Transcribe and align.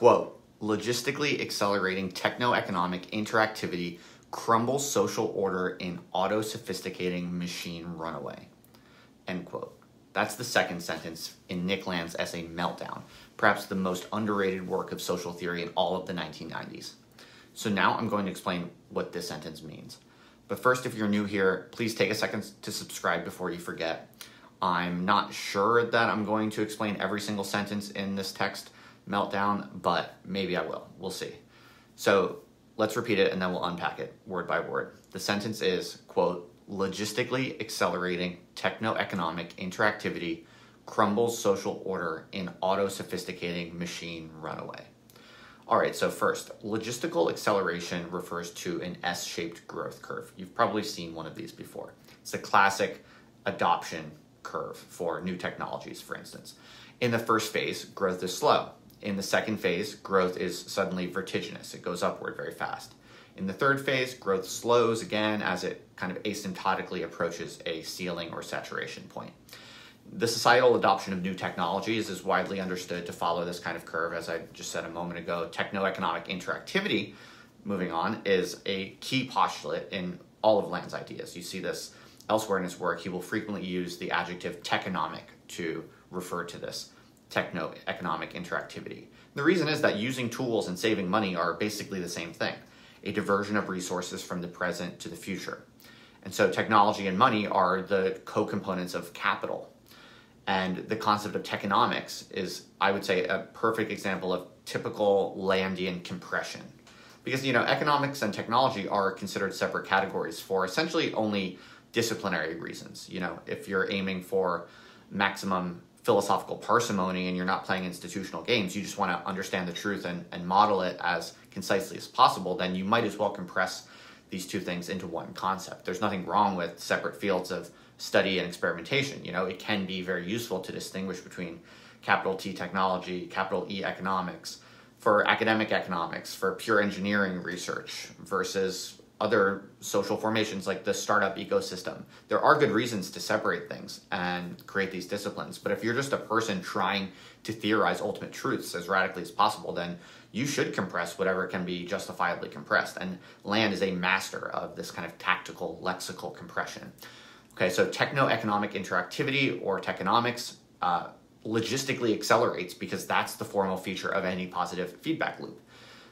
quote, 0.00 0.40
logistically 0.62 1.42
accelerating 1.42 2.10
techno-economic 2.10 3.10
interactivity 3.10 3.98
crumbles 4.30 4.90
social 4.90 5.30
order 5.36 5.76
in 5.78 6.00
auto-sophisticating 6.12 7.38
machine 7.38 7.84
runaway, 7.84 8.48
end 9.28 9.44
quote. 9.44 9.78
That's 10.14 10.36
the 10.36 10.42
second 10.42 10.80
sentence 10.80 11.34
in 11.50 11.66
Nick 11.66 11.86
Land's 11.86 12.16
essay 12.18 12.46
Meltdown, 12.46 13.02
perhaps 13.36 13.66
the 13.66 13.74
most 13.74 14.06
underrated 14.10 14.66
work 14.66 14.90
of 14.90 15.02
social 15.02 15.34
theory 15.34 15.62
in 15.64 15.68
all 15.74 16.00
of 16.00 16.06
the 16.06 16.14
1990s. 16.14 16.92
So 17.52 17.68
now 17.68 17.94
I'm 17.94 18.08
going 18.08 18.24
to 18.24 18.30
explain 18.30 18.70
what 18.88 19.12
this 19.12 19.28
sentence 19.28 19.62
means. 19.62 19.98
But 20.48 20.60
first, 20.60 20.86
if 20.86 20.94
you're 20.94 21.08
new 21.08 21.26
here, 21.26 21.68
please 21.72 21.94
take 21.94 22.10
a 22.10 22.14
second 22.14 22.46
to 22.62 22.72
subscribe 22.72 23.22
before 23.22 23.50
you 23.50 23.58
forget. 23.58 24.08
I'm 24.62 25.04
not 25.04 25.34
sure 25.34 25.84
that 25.84 26.08
I'm 26.08 26.24
going 26.24 26.48
to 26.52 26.62
explain 26.62 26.96
every 26.98 27.20
single 27.20 27.44
sentence 27.44 27.90
in 27.90 28.16
this 28.16 28.32
text 28.32 28.70
meltdown, 29.10 29.68
but 29.82 30.14
maybe 30.24 30.56
I 30.56 30.62
will. 30.62 30.88
We'll 30.98 31.10
see. 31.10 31.34
So 31.96 32.40
let's 32.76 32.96
repeat 32.96 33.18
it 33.18 33.32
and 33.32 33.42
then 33.42 33.52
we'll 33.52 33.64
unpack 33.64 33.98
it 33.98 34.14
word 34.26 34.46
by 34.46 34.60
word. 34.60 34.94
The 35.10 35.18
sentence 35.18 35.60
is, 35.60 36.02
quote, 36.08 36.46
logistically 36.70 37.60
accelerating 37.60 38.38
techno-economic 38.54 39.56
interactivity 39.56 40.44
crumbles 40.86 41.38
social 41.38 41.82
order 41.84 42.26
in 42.32 42.50
auto-sophisticating 42.60 43.76
machine 43.78 44.30
runaway. 44.40 44.82
All 45.68 45.78
right, 45.78 45.94
so 45.94 46.10
first, 46.10 46.50
logistical 46.64 47.30
acceleration 47.30 48.10
refers 48.10 48.50
to 48.52 48.82
an 48.82 48.96
S-shaped 49.04 49.66
growth 49.68 50.02
curve. 50.02 50.32
You've 50.36 50.54
probably 50.54 50.82
seen 50.82 51.14
one 51.14 51.26
of 51.26 51.36
these 51.36 51.52
before. 51.52 51.94
It's 52.22 52.34
a 52.34 52.38
classic 52.38 53.04
adoption 53.46 54.10
curve 54.42 54.76
for 54.76 55.20
new 55.20 55.36
technologies, 55.36 56.00
for 56.00 56.16
instance. 56.16 56.54
In 57.00 57.12
the 57.12 57.18
first 57.18 57.52
phase, 57.52 57.84
growth 57.84 58.22
is 58.24 58.36
slow. 58.36 58.70
In 59.02 59.16
the 59.16 59.22
second 59.22 59.58
phase, 59.58 59.94
growth 59.94 60.36
is 60.36 60.58
suddenly 60.58 61.06
vertiginous. 61.06 61.74
It 61.74 61.82
goes 61.82 62.02
upward 62.02 62.36
very 62.36 62.52
fast. 62.52 62.94
In 63.36 63.46
the 63.46 63.52
third 63.52 63.80
phase, 63.80 64.12
growth 64.12 64.46
slows 64.46 65.00
again 65.00 65.40
as 65.40 65.64
it 65.64 65.88
kind 65.96 66.14
of 66.14 66.22
asymptotically 66.24 67.04
approaches 67.04 67.60
a 67.64 67.82
ceiling 67.82 68.30
or 68.32 68.42
saturation 68.42 69.04
point. 69.04 69.32
The 70.12 70.26
societal 70.26 70.76
adoption 70.76 71.12
of 71.12 71.22
new 71.22 71.34
technologies 71.34 72.10
is 72.10 72.24
widely 72.24 72.60
understood 72.60 73.06
to 73.06 73.12
follow 73.12 73.44
this 73.44 73.60
kind 73.60 73.76
of 73.76 73.86
curve. 73.86 74.12
As 74.12 74.28
I 74.28 74.40
just 74.52 74.72
said 74.72 74.84
a 74.84 74.90
moment 74.90 75.18
ago, 75.18 75.48
techno-economic 75.50 76.26
interactivity, 76.26 77.14
moving 77.64 77.92
on, 77.92 78.20
is 78.24 78.60
a 78.66 78.90
key 79.00 79.26
postulate 79.26 79.86
in 79.92 80.18
all 80.42 80.58
of 80.58 80.68
Land's 80.68 80.94
ideas. 80.94 81.36
You 81.36 81.42
see 81.42 81.60
this 81.60 81.94
elsewhere 82.28 82.58
in 82.58 82.64
his 82.64 82.78
work. 82.78 83.00
He 83.00 83.08
will 83.08 83.22
frequently 83.22 83.64
use 83.64 83.98
the 83.98 84.10
adjective 84.10 84.62
techonomic 84.62 85.22
to 85.48 85.84
refer 86.10 86.44
to 86.44 86.58
this 86.58 86.90
techno-economic 87.30 88.34
interactivity. 88.34 89.04
The 89.34 89.42
reason 89.42 89.68
is 89.68 89.80
that 89.82 89.96
using 89.96 90.28
tools 90.28 90.68
and 90.68 90.78
saving 90.78 91.08
money 91.08 91.36
are 91.36 91.54
basically 91.54 92.00
the 92.00 92.08
same 92.08 92.32
thing, 92.32 92.54
a 93.04 93.12
diversion 93.12 93.56
of 93.56 93.68
resources 93.68 94.22
from 94.22 94.42
the 94.42 94.48
present 94.48 94.98
to 95.00 95.08
the 95.08 95.16
future. 95.16 95.64
And 96.24 96.34
so 96.34 96.50
technology 96.50 97.06
and 97.06 97.16
money 97.16 97.46
are 97.46 97.80
the 97.80 98.20
co-components 98.24 98.94
of 98.94 99.12
capital. 99.12 99.72
And 100.46 100.78
the 100.88 100.96
concept 100.96 101.36
of 101.36 101.42
techonomics 101.42 102.30
is, 102.32 102.64
I 102.80 102.90
would 102.92 103.04
say, 103.04 103.24
a 103.24 103.46
perfect 103.54 103.92
example 103.92 104.32
of 104.32 104.48
typical 104.64 105.36
Landian 105.38 106.02
compression. 106.02 106.62
Because, 107.22 107.44
you 107.46 107.52
know, 107.52 107.62
economics 107.62 108.22
and 108.22 108.34
technology 108.34 108.88
are 108.88 109.12
considered 109.12 109.54
separate 109.54 109.86
categories 109.86 110.40
for 110.40 110.64
essentially 110.64 111.14
only 111.14 111.58
disciplinary 111.92 112.56
reasons. 112.56 113.08
You 113.08 113.20
know, 113.20 113.38
if 113.46 113.68
you're 113.68 113.90
aiming 113.90 114.22
for 114.22 114.66
maximum 115.10 115.82
philosophical 116.02 116.56
parsimony 116.56 117.28
and 117.28 117.36
you're 117.36 117.46
not 117.46 117.64
playing 117.64 117.84
institutional 117.84 118.42
games, 118.42 118.74
you 118.74 118.82
just 118.82 118.98
want 118.98 119.12
to 119.12 119.28
understand 119.28 119.68
the 119.68 119.72
truth 119.72 120.04
and, 120.04 120.24
and 120.32 120.46
model 120.46 120.82
it 120.82 120.98
as 121.02 121.34
concisely 121.50 121.96
as 121.96 122.06
possible, 122.06 122.56
then 122.56 122.74
you 122.74 122.84
might 122.84 123.04
as 123.04 123.18
well 123.18 123.30
compress 123.30 123.86
these 124.30 124.46
two 124.46 124.60
things 124.60 124.88
into 124.88 125.06
one 125.06 125.32
concept. 125.34 125.84
There's 125.84 126.00
nothing 126.00 126.24
wrong 126.24 126.56
with 126.56 126.78
separate 126.78 127.20
fields 127.20 127.50
of 127.50 127.70
study 127.98 128.38
and 128.38 128.48
experimentation. 128.48 129.24
You 129.24 129.32
know, 129.32 129.44
it 129.44 129.58
can 129.58 129.84
be 129.84 130.00
very 130.00 130.26
useful 130.26 130.60
to 130.60 130.72
distinguish 130.72 131.20
between 131.20 131.60
capital 132.00 132.34
T 132.34 132.54
technology, 132.54 133.26
capital 133.26 133.66
E 133.68 133.84
economics, 133.84 134.60
for 134.98 135.26
academic 135.28 135.72
economics, 135.72 136.34
for 136.34 136.52
pure 136.52 136.80
engineering 136.80 137.42
research 137.42 138.08
versus 138.20 138.99
other 139.20 139.64
social 139.80 140.16
formations 140.16 140.66
like 140.66 140.84
the 140.84 140.94
startup 140.94 141.36
ecosystem. 141.36 142.02
There 142.28 142.40
are 142.40 142.58
good 142.58 142.70
reasons 142.70 143.10
to 143.10 143.20
separate 143.20 143.68
things 143.68 144.00
and 144.10 144.66
create 144.66 144.90
these 144.90 145.06
disciplines, 145.06 145.58
but 145.58 145.72
if 145.72 145.84
you're 145.84 145.94
just 145.94 146.12
a 146.12 146.16
person 146.16 146.62
trying 146.62 147.08
to 147.44 147.52
theorize 147.52 148.00
ultimate 148.00 148.32
truths 148.32 148.74
as 148.74 148.88
radically 148.88 149.22
as 149.22 149.30
possible, 149.30 149.72
then 149.72 149.98
you 150.32 150.46
should 150.46 150.72
compress 150.72 151.18
whatever 151.18 151.46
can 151.46 151.64
be 151.64 151.84
justifiably 151.84 152.48
compressed. 152.48 152.96
And 153.00 153.18
Land 153.44 153.74
is 153.74 153.82
a 153.82 153.90
master 153.90 154.48
of 154.50 154.76
this 154.76 154.90
kind 154.90 155.06
of 155.06 155.18
tactical 155.18 155.80
lexical 155.82 156.34
compression. 156.34 156.92
Okay, 157.54 157.68
so 157.68 157.86
techno-economic 157.86 158.72
interactivity 158.72 159.60
or 159.62 159.80
techonomics 159.80 160.54
uh, 160.80 161.08
logistically 161.44 162.14
accelerates 162.14 162.74
because 162.74 163.06
that's 163.06 163.34
the 163.34 163.44
formal 163.44 163.76
feature 163.76 164.08
of 164.08 164.24
any 164.24 164.46
positive 164.46 164.96
feedback 165.02 165.40
loop. 165.40 165.60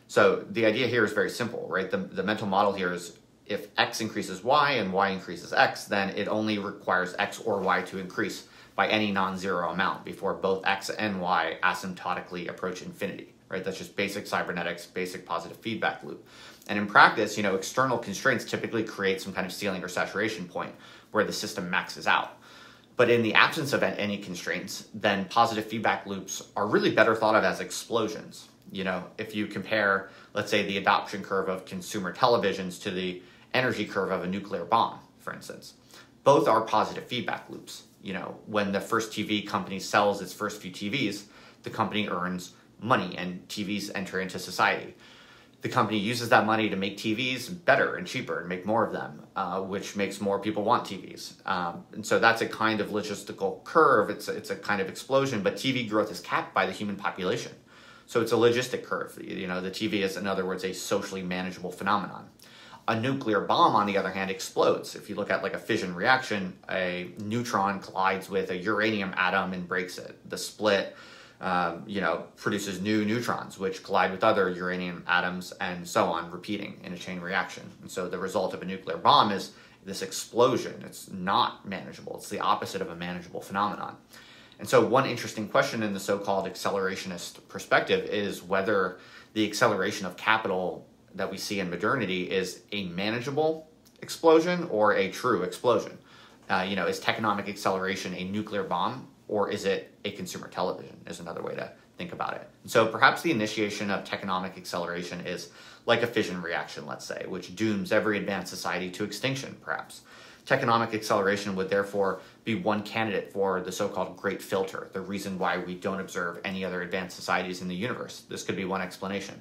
So 0.09 0.45
the 0.51 0.65
idea 0.65 0.87
here 0.87 1.05
is 1.05 1.13
very 1.13 1.29
simple, 1.29 1.67
right? 1.69 1.91
The, 1.91 1.99
the 1.99 2.23
mental 2.23 2.47
model 2.47 2.73
here 2.73 2.93
is 2.95 3.19
if 3.45 3.69
x 3.77 4.01
increases 4.01 4.43
y 4.43 4.73
and 4.73 4.91
y 4.93 5.11
increases 5.11 5.53
x, 5.53 5.85
then 5.85 6.11
it 6.11 6.29
only 6.29 6.59
requires 6.59 7.15
x 7.19 7.41
or 7.41 7.61
y 7.61 7.83
to 7.83 7.99
increase 7.99 8.47
by 8.75 8.89
any 8.89 9.13
non-zero 9.13 9.71
amount 9.71 10.07
before 10.07 10.33
both 10.33 10.65
x 10.67 10.89
and 10.89 11.21
y 11.21 11.59
asymptotically 11.63 12.49
approach 12.49 12.81
infinity, 12.81 13.35
right? 13.51 13.63
That's 13.63 13.77
just 13.77 13.97
basic 13.97 14.27
cybernetics, 14.27 14.87
basic 14.87 15.27
positive 15.27 15.59
feedback 15.59 16.03
loop. 16.03 16.27
And 16.69 16.79
in 16.79 16.87
practice, 16.87 17.37
you 17.37 17.43
know, 17.43 17.55
external 17.55 17.99
constraints 17.99 18.47
typically 18.47 18.85
create 18.85 19.21
some 19.21 19.35
kind 19.35 19.47
of 19.47 19.53
ceiling 19.53 19.85
or 19.85 19.89
saturation 19.89 20.47
point 20.47 20.75
where 21.11 21.25
the 21.25 21.33
system 21.33 21.69
maxes 21.69 22.07
out. 22.07 22.39
But 22.97 23.11
in 23.11 23.23
the 23.23 23.35
absence 23.35 23.75
of 23.75 23.83
any 23.83 24.19
constraints, 24.19 24.89
then 24.95 25.27
positive 25.27 25.67
feedback 25.67 26.07
loops 26.07 26.43
are 26.57 26.67
really 26.67 26.91
better 26.91 27.15
thought 27.15 27.35
of 27.35 27.45
as 27.45 27.61
explosions, 27.61 28.49
you 28.73 28.85
know, 28.85 29.05
if 29.19 29.35
you 29.35 29.47
compare, 29.47 30.11
let's 30.35 30.51
say, 30.51 30.67
the 30.67 30.77
adoption 30.79 31.23
curve 31.23 31.49
of 31.49 31.65
consumer 31.65 32.13
televisions 32.13 32.81
to 32.83 32.91
the 32.91 33.23
energy 33.55 33.85
curve 33.85 34.11
of 34.11 34.25
a 34.25 34.27
nuclear 34.27 34.65
bomb, 34.65 34.99
for 35.19 35.33
instance, 35.33 35.75
both 36.25 36.49
are 36.49 36.61
positive 36.63 37.05
feedback 37.05 37.49
loops. 37.49 37.85
You 38.03 38.13
know, 38.13 38.39
when 38.47 38.73
the 38.73 38.81
first 38.81 39.13
TV 39.13 39.47
company 39.47 39.81
sells 39.81 40.21
its 40.21 40.33
first 40.33 40.61
few 40.61 40.71
TVs, 40.71 41.25
the 41.63 41.71
company 41.71 42.09
earns 42.09 42.53
money 42.81 43.17
and 43.17 43.47
TVs 43.49 43.91
enter 43.95 44.21
into 44.21 44.39
society. 44.39 44.95
The 45.61 45.69
company 45.69 45.99
uses 45.99 46.29
that 46.29 46.47
money 46.47 46.71
to 46.71 46.77
make 46.77 46.97
TVs 46.99 47.65
better 47.65 47.97
and 47.97 48.07
cheaper 48.07 48.39
and 48.39 48.49
make 48.49 48.65
more 48.65 48.87
of 48.87 48.93
them, 48.93 49.27
uh, 49.35 49.61
which 49.61 49.97
makes 49.97 50.21
more 50.21 50.39
people 50.39 50.63
want 50.63 50.85
TVs. 50.85 51.45
Um, 51.49 51.85
and 51.93 52.07
so 52.07 52.21
that's 52.21 52.41
a 52.43 52.47
kind 52.47 52.81
of 52.81 52.91
logistical 52.91 53.65
curve. 53.65 54.09
It's 54.09 54.29
a, 54.29 54.37
it's 54.37 54.51
a 54.51 54.57
kind 54.57 54.81
of 54.81 54.89
explosion, 54.89 55.43
but 55.43 55.57
TV 55.57 55.89
growth 55.89 56.13
is 56.13 56.21
capped 56.21 56.55
by 56.55 56.67
the 56.67 56.73
human 56.73 56.95
population. 56.95 57.53
So 58.09 58.23
it's 58.23 58.33
a 58.33 58.37
logistic 58.37 58.85
curve. 58.85 59.19
You 59.23 59.47
know, 59.47 59.61
the 59.61 59.71
TV 59.71 60.01
is, 60.01 60.17
in 60.17 60.27
other 60.27 60.47
words, 60.47 60.65
a 60.65 60.73
socially 60.73 61.23
manageable 61.23 61.71
phenomenon. 61.71 62.27
A 62.89 62.99
nuclear 62.99 63.41
bomb, 63.43 63.77
on 63.77 63.85
the 63.85 63.99
other 63.99 64.11
hand, 64.11 64.31
explodes. 64.31 64.97
If 64.97 65.11
you 65.11 65.15
look 65.15 65.31
at 65.31 65.43
like 65.43 65.53
a 65.53 65.59
fission 65.59 65.95
reaction, 65.95 66.57
a 66.71 67.11
neutron 67.19 67.81
collides 67.81 68.31
with 68.31 68.51
a 68.51 68.57
uranium 68.57 69.13
atom 69.15 69.53
and 69.53 69.69
breaks 69.69 69.99
it. 69.99 70.19
The 70.31 70.39
split, 70.39 70.97
um, 71.43 71.83
you 71.87 72.01
know, 72.01 72.25
produces 72.37 72.81
new 72.81 73.05
neutrons, 73.05 73.59
which 73.59 73.83
collide 73.83 74.11
with 74.11 74.25
other 74.25 74.49
uranium 74.49 75.05
atoms, 75.07 75.53
and 75.61 75.87
so 75.87 76.07
on, 76.07 76.31
repeating 76.31 76.81
in 76.85 76.95
a 76.95 76.97
chain 76.97 77.21
reaction. 77.21 77.71
And 77.83 77.91
so 77.91 78.09
the 78.09 78.19
result 78.19 78.55
of 78.55 78.63
a 78.63 78.65
nuclear 78.65 78.97
bomb 78.97 79.33
is 79.33 79.51
this 79.85 80.01
explosion. 80.01 80.83
It's 80.87 81.11
not 81.11 81.69
manageable. 81.69 82.17
It's 82.17 82.31
the 82.31 82.41
opposite 82.41 82.81
of 82.81 82.89
a 82.89 82.97
manageable 82.97 83.43
phenomenon. 83.43 83.99
And 84.59 84.69
so, 84.69 84.85
one 84.85 85.07
interesting 85.07 85.49
question 85.49 85.83
in 85.83 85.95
the 85.95 86.01
so 86.01 86.19
called 86.19 86.47
accelerationist 86.47 87.47
perspective 87.49 88.05
is 88.07 88.43
whether 88.43 88.99
the 89.35 89.47
acceleration 89.47 90.07
of 90.07 90.17
capital 90.17 90.87
that 91.15 91.31
we 91.31 91.39
see 91.39 91.61
in 91.61 91.71
modernity 91.71 92.31
is 92.31 92.63
a 92.73 92.87
manageable 92.87 93.69
explosion 94.03 94.67
or 94.71 94.95
a 94.95 95.11
true 95.11 95.43
explosion. 95.43 95.97
Uh, 96.51 96.65
you 96.69 96.77
know, 96.77 96.87
is 96.87 96.99
techonomic 96.99 97.49
acceleration 97.49 98.15
a 98.15 98.25
nuclear 98.25 98.65
bomb 98.65 99.07
or 99.29 99.51
is 99.51 99.65
it 99.65 99.95
a 100.05 100.11
consumer 100.13 100.49
television? 100.49 100.97
Is 101.07 101.21
another 101.21 101.43
way 101.43 101.55
to 101.55 101.71
think 101.99 102.13
about 102.13 102.35
it. 102.35 102.49
And 102.63 102.71
so 102.71 102.87
perhaps 102.87 103.21
the 103.21 103.33
initiation 103.33 103.91
of 103.91 104.05
techonomic 104.05 104.57
acceleration 104.57 105.21
is 105.27 105.51
like 105.85 106.03
a 106.03 106.07
fission 106.07 106.41
reaction, 106.41 106.87
let's 106.87 107.05
say, 107.05 107.25
which 107.27 107.55
dooms 107.57 107.93
every 107.93 108.17
advanced 108.17 108.51
society 108.51 108.91
to 108.93 109.05
extinction, 109.05 109.57
perhaps. 109.61 110.03
Techonomic 110.47 110.95
acceleration 110.95 111.55
would 111.57 111.69
therefore 111.69 112.21
be 112.49 112.55
one 112.55 112.83
candidate 112.83 113.33
for 113.33 113.61
the 113.61 113.71
so-called 113.71 114.17
great 114.17 114.43
filter, 114.43 114.89
the 114.93 115.01
reason 115.01 115.39
why 115.39 115.59
we 115.59 115.75
don't 115.75 116.01
observe 116.01 116.41
any 116.45 116.65
other 116.65 116.81
advanced 116.81 117.15
societies 117.15 117.61
in 117.61 117.69
the 117.69 117.75
universe. 117.75 118.25
This 118.29 118.43
could 118.43 118.57
be 118.57 118.65
one 118.65 118.81
explanation. 118.81 119.41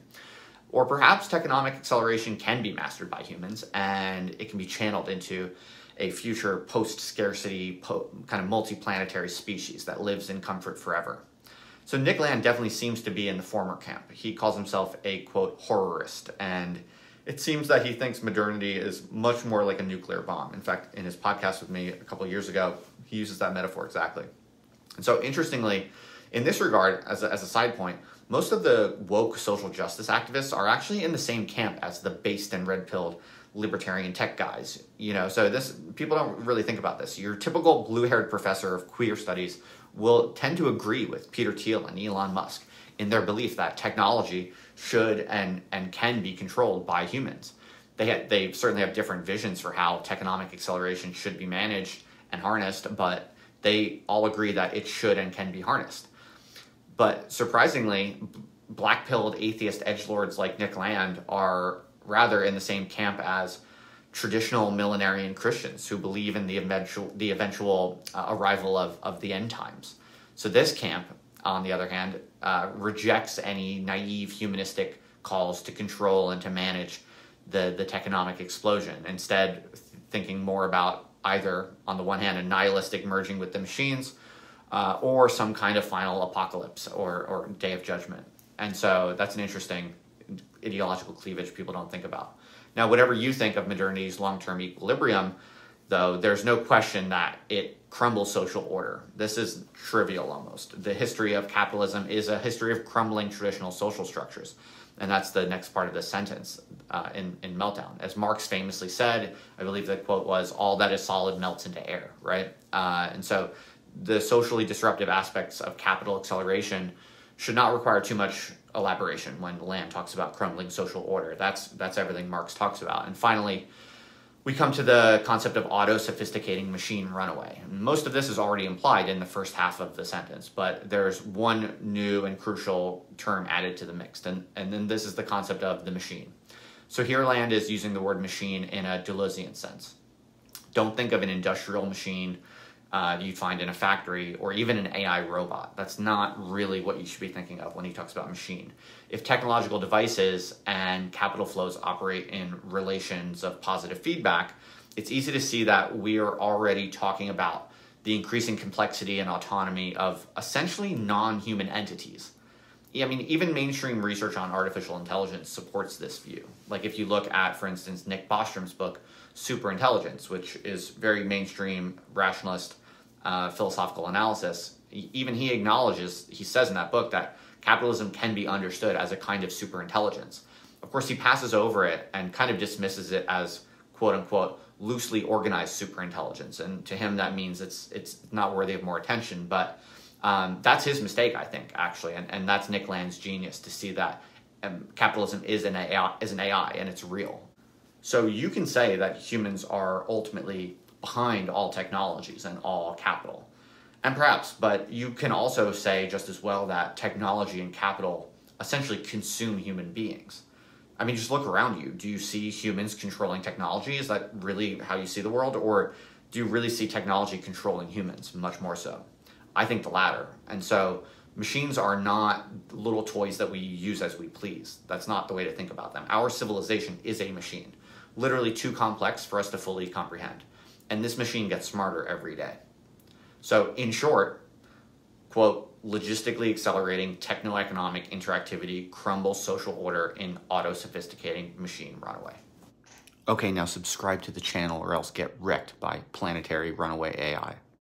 Or 0.71 0.85
perhaps 0.85 1.29
techonomic 1.29 1.75
acceleration 1.75 2.35
can 2.35 2.61
be 2.61 2.73
mastered 2.73 3.09
by 3.09 3.23
humans 3.23 3.63
and 3.73 4.31
it 4.39 4.49
can 4.49 4.57
be 4.59 4.65
channeled 4.65 5.07
into 5.07 5.51
a 5.97 6.11
future 6.11 6.57
post-scarcity, 6.67 7.79
po 7.81 8.09
kind 8.27 8.43
of 8.43 8.49
multi-planetary 8.49 9.29
species 9.29 9.85
that 9.85 10.01
lives 10.01 10.29
in 10.29 10.41
comfort 10.41 10.77
forever. 10.77 11.19
So 11.85 11.97
Nick 11.97 12.19
Land 12.19 12.43
definitely 12.43 12.69
seems 12.69 13.01
to 13.03 13.09
be 13.09 13.29
in 13.29 13.37
the 13.37 13.43
former 13.43 13.77
camp. 13.77 14.11
He 14.11 14.33
calls 14.33 14.57
himself 14.57 14.97
a 15.05 15.21
quote 15.21 15.57
horrorist, 15.61 16.31
and 16.41 16.83
it 17.27 17.41
seems 17.41 17.67
that 17.67 17.85
he 17.85 17.91
thinks 17.91 18.23
modernity 18.23 18.77
is 18.77 19.11
much 19.11 19.43
more 19.43 19.65
like 19.65 19.81
a 19.81 19.83
nuclear 19.83 20.21
bomb. 20.21 20.53
In 20.53 20.61
fact, 20.61 20.95
in 20.95 21.03
his 21.03 21.17
podcast 21.17 21.59
with 21.59 21.69
me 21.69 21.89
a 21.89 21.97
couple 21.97 22.25
years 22.25 22.47
ago, 22.47 22.77
he 23.03 23.17
uses 23.17 23.37
that 23.39 23.53
metaphor 23.53 23.85
exactly. 23.85 24.23
And 24.95 25.03
so, 25.03 25.21
interestingly, 25.21 25.91
in 26.31 26.45
this 26.45 26.61
regard, 26.61 27.03
as 27.03 27.23
a, 27.23 27.31
as 27.31 27.43
a 27.43 27.45
side 27.45 27.75
point, 27.75 27.97
most 28.29 28.53
of 28.53 28.63
the 28.63 28.95
woke 29.07 29.37
social 29.37 29.69
justice 29.69 30.07
activists 30.07 30.55
are 30.55 30.69
actually 30.69 31.03
in 31.03 31.11
the 31.11 31.17
same 31.17 31.45
camp 31.45 31.79
as 31.81 31.99
the 31.99 32.09
based 32.09 32.53
and 32.53 32.65
red 32.65 32.87
pilled 32.87 33.21
libertarian 33.53 34.13
tech 34.13 34.37
guys. 34.37 34.83
You 34.97 35.13
know, 35.13 35.27
so 35.27 35.49
this 35.49 35.73
people 35.95 36.15
don't 36.15 36.45
really 36.45 36.63
think 36.63 36.79
about 36.79 36.97
this. 36.97 37.19
Your 37.19 37.35
typical 37.35 37.83
blue 37.83 38.03
haired 38.03 38.29
professor 38.29 38.73
of 38.73 38.87
queer 38.87 39.17
studies 39.17 39.59
will 39.93 40.31
tend 40.31 40.57
to 40.57 40.69
agree 40.69 41.05
with 41.05 41.29
Peter 41.33 41.51
Thiel 41.51 41.87
and 41.87 41.99
Elon 41.99 42.33
Musk 42.33 42.63
in 42.99 43.09
their 43.09 43.21
belief 43.21 43.55
that 43.55 43.77
technology 43.77 44.53
should 44.75 45.21
and, 45.21 45.61
and 45.71 45.91
can 45.91 46.21
be 46.21 46.33
controlled 46.33 46.85
by 46.85 47.05
humans. 47.05 47.53
They, 47.97 48.07
have, 48.07 48.29
they 48.29 48.51
certainly 48.51 48.81
have 48.81 48.93
different 48.93 49.25
visions 49.25 49.59
for 49.59 49.71
how 49.71 49.99
techonomic 49.99 50.53
acceleration 50.53 51.13
should 51.13 51.37
be 51.37 51.45
managed 51.45 52.03
and 52.31 52.41
harnessed, 52.41 52.95
but 52.95 53.33
they 53.61 54.01
all 54.07 54.25
agree 54.25 54.51
that 54.53 54.75
it 54.75 54.87
should 54.87 55.17
and 55.17 55.31
can 55.31 55.51
be 55.51 55.61
harnessed. 55.61 56.07
But 56.95 57.31
surprisingly, 57.31 58.21
black 58.69 59.07
pilled 59.07 59.35
atheist 59.39 59.83
edge 59.85 60.07
lords 60.07 60.37
like 60.37 60.59
Nick 60.59 60.77
Land 60.77 61.21
are 61.29 61.81
rather 62.05 62.43
in 62.43 62.53
the 62.53 62.61
same 62.61 62.85
camp 62.85 63.19
as 63.23 63.59
traditional 64.11 64.71
millenarian 64.71 65.35
Christians 65.35 65.87
who 65.87 65.97
believe 65.97 66.35
in 66.35 66.47
the 66.47 66.57
eventual 66.57 67.13
the 67.17 67.31
eventual 67.31 68.03
uh, 68.13 68.25
arrival 68.29 68.77
of, 68.77 68.97
of 69.03 69.19
the 69.21 69.33
end 69.33 69.51
times. 69.51 69.95
So 70.35 70.49
this 70.49 70.73
camp, 70.73 71.07
on 71.51 71.63
the 71.63 71.71
other 71.71 71.87
hand, 71.87 72.19
uh, 72.41 72.69
rejects 72.75 73.39
any 73.39 73.79
naive 73.79 74.31
humanistic 74.31 75.01
calls 75.23 75.61
to 75.63 75.71
control 75.71 76.31
and 76.31 76.41
to 76.41 76.49
manage 76.49 77.01
the 77.49 77.73
the 77.77 77.85
techonomic 77.85 78.39
explosion. 78.39 78.95
Instead, 79.07 79.63
thinking 80.11 80.41
more 80.41 80.65
about 80.65 81.09
either 81.25 81.71
on 81.87 81.97
the 81.97 82.03
one 82.03 82.19
hand 82.19 82.37
a 82.37 82.43
nihilistic 82.43 83.05
merging 83.05 83.39
with 83.39 83.51
the 83.53 83.59
machines, 83.59 84.13
uh, 84.71 84.99
or 85.01 85.29
some 85.29 85.53
kind 85.53 85.77
of 85.77 85.85
final 85.85 86.21
apocalypse 86.23 86.87
or 86.87 87.25
or 87.25 87.47
day 87.59 87.73
of 87.73 87.83
judgment. 87.83 88.25
And 88.59 88.75
so 88.75 89.15
that's 89.17 89.35
an 89.35 89.41
interesting 89.41 89.93
ideological 90.65 91.13
cleavage 91.13 91.53
people 91.53 91.73
don't 91.73 91.89
think 91.89 92.03
about. 92.03 92.37
Now, 92.75 92.87
whatever 92.89 93.13
you 93.13 93.31
think 93.33 93.55
of 93.55 93.67
modernity's 93.67 94.19
long 94.19 94.39
term 94.39 94.61
equilibrium, 94.61 95.35
though, 95.89 96.17
there's 96.17 96.45
no 96.45 96.57
question 96.57 97.09
that 97.09 97.39
it 97.49 97.77
crumbles 97.89 98.31
social 98.31 98.67
order. 98.69 99.03
This 99.15 99.37
is 99.37 99.65
trivial 99.73 100.31
almost. 100.31 100.83
The 100.83 100.93
history 100.93 101.33
of 101.33 101.47
capitalism 101.47 102.09
is 102.09 102.27
a 102.27 102.37
history 102.37 102.71
of 102.71 102.85
crumbling 102.85 103.29
traditional 103.29 103.71
social 103.71 104.05
structures. 104.05 104.55
And 104.99 105.09
that's 105.09 105.31
the 105.31 105.45
next 105.45 105.69
part 105.69 105.87
of 105.87 105.93
the 105.93 106.01
sentence 106.01 106.59
uh, 106.89 107.09
in, 107.13 107.37
in 107.43 107.55
Meltdown. 107.55 107.91
As 107.99 108.17
Marx 108.17 108.47
famously 108.47 108.89
said, 108.89 109.35
I 109.59 109.63
believe 109.63 109.85
the 109.85 109.97
quote 109.97 110.25
was, 110.25 110.51
all 110.51 110.77
that 110.77 110.91
is 110.91 111.03
solid 111.03 111.39
melts 111.39 111.65
into 111.65 111.87
air, 111.87 112.11
right? 112.21 112.53
Uh, 112.73 113.09
and 113.13 113.23
so 113.23 113.51
the 114.03 114.19
socially 114.19 114.65
disruptive 114.65 115.09
aspects 115.09 115.61
of 115.61 115.77
capital 115.77 116.19
acceleration 116.19 116.91
should 117.37 117.55
not 117.55 117.73
require 117.73 118.01
too 118.01 118.15
much 118.15 118.51
elaboration 118.75 119.39
when 119.39 119.59
Land 119.59 119.91
talks 119.91 120.13
about 120.13 120.35
crumbling 120.35 120.69
social 120.69 121.03
order. 121.03 121.35
That's 121.35 121.67
that's 121.69 121.97
everything 121.97 122.29
Marx 122.29 122.53
talks 122.53 122.81
about. 122.81 123.07
And 123.07 123.15
finally, 123.15 123.67
we 124.47 124.53
come 124.53 124.71
to 124.71 124.81
the 124.81 125.21
concept 125.25 125.57
of 125.57 125.67
auto 125.69 125.97
sophisticating 125.97 126.71
machine 126.71 127.09
runaway. 127.09 127.61
Most 127.69 128.07
of 128.07 128.13
this 128.13 128.29
is 128.29 128.39
already 128.39 128.65
implied 128.65 129.09
in 129.09 129.19
the 129.19 129.25
first 129.25 129.53
half 129.53 129.81
of 129.81 129.97
the 129.97 130.05
sentence, 130.05 130.47
but 130.47 130.89
there's 130.89 131.21
one 131.21 131.75
new 131.81 132.23
and 132.23 132.39
crucial 132.39 133.05
term 133.17 133.45
added 133.49 133.75
to 133.75 133.85
the 133.85 133.91
mix, 133.91 134.25
and, 134.25 134.45
and 134.55 134.71
then 134.71 134.87
this 134.87 135.03
is 135.03 135.15
the 135.15 135.23
concept 135.23 135.63
of 135.63 135.83
the 135.83 135.91
machine. 135.91 136.31
So 136.87 137.03
here 137.03 137.25
Land 137.25 137.51
is 137.51 137.69
using 137.69 137.93
the 137.93 137.99
word 137.99 138.21
machine 138.21 138.63
in 138.63 138.85
a 138.85 139.03
Deleuzean 139.05 139.53
sense. 139.53 139.95
Don't 140.73 140.95
think 140.95 141.11
of 141.11 141.23
an 141.23 141.29
industrial 141.29 141.85
machine 141.85 142.37
uh, 142.93 143.17
you 143.21 143.33
find 143.33 143.61
in 143.61 143.69
a 143.69 143.73
factory 143.73 144.35
or 144.35 144.53
even 144.53 144.77
an 144.77 144.95
AI 144.95 145.21
robot. 145.21 145.75
That's 145.75 145.99
not 145.99 146.37
really 146.49 146.81
what 146.81 146.99
you 146.99 147.05
should 147.05 147.19
be 147.19 147.27
thinking 147.27 147.59
of 147.59 147.75
when 147.75 147.85
he 147.85 147.91
talks 147.91 148.13
about 148.13 148.29
machine. 148.29 148.71
If 149.09 149.23
technological 149.23 149.79
devices 149.79 150.55
and 150.65 151.11
capital 151.11 151.45
flows 151.45 151.77
operate 151.83 152.27
in 152.27 152.59
relations 152.63 153.43
of 153.43 153.61
positive 153.61 153.99
feedback, 154.01 154.53
it's 154.95 155.11
easy 155.11 155.31
to 155.31 155.39
see 155.39 155.65
that 155.65 155.97
we 155.97 156.17
are 156.17 156.39
already 156.39 156.89
talking 156.89 157.29
about 157.29 157.71
the 158.03 158.15
increasing 158.15 158.55
complexity 158.55 159.19
and 159.19 159.29
autonomy 159.29 159.95
of 159.97 160.25
essentially 160.37 160.95
non 160.95 161.39
human 161.39 161.67
entities. 161.67 162.31
I 163.03 163.07
mean, 163.07 163.21
even 163.21 163.53
mainstream 163.53 164.03
research 164.03 164.37
on 164.37 164.51
artificial 164.51 164.97
intelligence 164.97 165.49
supports 165.49 165.97
this 165.97 166.19
view. 166.19 166.47
Like, 166.69 166.85
if 166.85 166.97
you 166.99 167.05
look 167.05 167.31
at, 167.33 167.55
for 167.55 167.67
instance, 167.67 168.07
Nick 168.07 168.27
Bostrom's 168.29 168.73
book, 168.73 168.99
Superintelligence, 169.35 170.29
which 170.29 170.55
is 170.57 170.89
very 170.89 171.23
mainstream 171.23 171.99
rationalist 172.13 172.75
uh, 173.23 173.49
philosophical 173.49 174.07
analysis, 174.07 174.77
even 174.91 175.35
he 175.35 175.51
acknowledges, 175.51 176.27
he 176.29 176.43
says 176.43 176.69
in 176.69 176.75
that 176.75 176.91
book 176.91 177.11
that 177.11 177.37
capitalism 177.61 178.09
can 178.11 178.33
be 178.33 178.47
understood 178.47 178.95
as 178.95 179.11
a 179.11 179.17
kind 179.17 179.43
of 179.43 179.49
superintelligence. 179.49 180.41
Of 180.81 180.91
course, 180.91 181.07
he 181.07 181.15
passes 181.15 181.53
over 181.53 181.85
it 181.85 182.09
and 182.13 182.31
kind 182.31 182.49
of 182.49 182.57
dismisses 182.57 183.11
it 183.11 183.25
as 183.27 183.61
quote 183.93 184.15
unquote 184.15 184.59
loosely 184.79 185.23
organized 185.23 185.81
superintelligence. 185.81 186.59
And 186.59 186.85
to 186.85 186.95
him, 186.95 187.17
that 187.17 187.35
means 187.35 187.61
it's, 187.61 187.91
it's 187.91 188.17
not 188.31 188.55
worthy 188.55 188.73
of 188.73 188.83
more 188.83 188.97
attention. 188.97 189.47
But 189.47 189.81
um, 190.23 190.59
that's 190.61 190.83
his 190.83 191.01
mistake, 191.01 191.35
I 191.35 191.43
think, 191.43 191.71
actually. 191.75 192.13
And, 192.13 192.29
and 192.31 192.47
that's 192.47 192.69
Nick 192.69 192.87
Land's 192.87 193.17
genius 193.17 193.59
to 193.59 193.69
see 193.69 193.91
that 193.91 194.23
um, 194.63 194.87
capitalism 194.95 195.43
is 195.43 195.63
an, 195.63 195.75
AI, 195.75 196.15
is 196.21 196.31
an 196.31 196.39
AI 196.39 196.71
and 196.71 196.89
it's 196.89 197.03
real. 197.03 197.47
So 198.01 198.25
you 198.25 198.49
can 198.49 198.65
say 198.65 198.95
that 198.95 199.17
humans 199.17 199.63
are 199.65 200.05
ultimately 200.09 200.77
behind 201.01 201.49
all 201.49 201.71
technologies 201.71 202.45
and 202.45 202.57
all 202.59 202.95
capital. 202.95 203.47
And 204.03 204.15
perhaps, 204.15 204.53
but 204.53 204.91
you 204.91 205.11
can 205.11 205.31
also 205.31 205.71
say 205.71 206.07
just 206.07 206.29
as 206.29 206.41
well 206.41 206.67
that 206.67 206.97
technology 206.97 207.61
and 207.61 207.73
capital 207.73 208.31
essentially 208.59 208.99
consume 208.99 209.57
human 209.57 209.91
beings. 209.91 210.43
I 210.99 211.03
mean, 211.03 211.15
just 211.15 211.29
look 211.29 211.45
around 211.45 211.79
you. 211.81 211.89
Do 211.89 212.09
you 212.09 212.17
see 212.17 212.49
humans 212.49 212.95
controlling 212.95 213.41
technology? 213.41 213.97
Is 213.97 214.07
that 214.07 214.31
really 214.39 214.79
how 214.79 214.95
you 214.95 215.05
see 215.05 215.21
the 215.21 215.29
world? 215.29 215.55
Or 215.55 215.93
do 216.31 216.39
you 216.39 216.45
really 216.45 216.69
see 216.69 216.87
technology 216.87 217.37
controlling 217.37 217.87
humans 217.87 218.33
much 218.33 218.59
more 218.61 218.75
so? 218.75 219.03
I 219.57 219.65
think 219.65 219.83
the 219.83 219.89
latter. 219.89 220.27
And 220.47 220.63
so 220.63 221.03
machines 221.35 221.77
are 221.77 221.99
not 221.99 222.47
little 222.71 223.03
toys 223.03 223.37
that 223.39 223.51
we 223.51 223.59
use 223.59 224.01
as 224.01 224.17
we 224.17 224.27
please. 224.27 224.79
That's 224.87 225.07
not 225.07 225.27
the 225.27 225.33
way 225.33 225.43
to 225.43 225.51
think 225.51 225.71
about 225.71 225.93
them. 225.93 226.05
Our 226.09 226.29
civilization 226.29 226.97
is 227.03 227.19
a 227.21 227.31
machine, 227.31 227.73
literally 228.15 228.53
too 228.53 228.71
complex 228.71 229.25
for 229.25 229.39
us 229.39 229.49
to 229.49 229.57
fully 229.57 229.87
comprehend 229.87 230.43
and 230.89 231.03
this 231.03 231.17
machine 231.17 231.49
gets 231.49 231.67
smarter 231.67 232.05
every 232.05 232.35
day. 232.35 232.53
So, 233.41 233.73
in 233.75 233.91
short, 233.91 234.47
quote, 235.29 235.73
logistically 235.85 236.49
accelerating 236.49 237.17
techno-economic 237.17 238.09
interactivity 238.09 238.89
crumbles 238.91 239.41
social 239.41 239.73
order 239.73 240.15
in 240.17 240.39
auto-sophisticating 240.49 241.53
machine 241.57 241.97
runaway. 242.01 242.33
Okay, 243.27 243.51
now 243.51 243.65
subscribe 243.65 244.21
to 244.23 244.31
the 244.31 244.39
channel 244.39 244.81
or 244.81 244.93
else 244.93 245.11
get 245.11 245.35
wrecked 245.39 245.79
by 245.79 246.01
planetary 246.13 246.71
runaway 246.71 247.15
AI. 247.17 247.55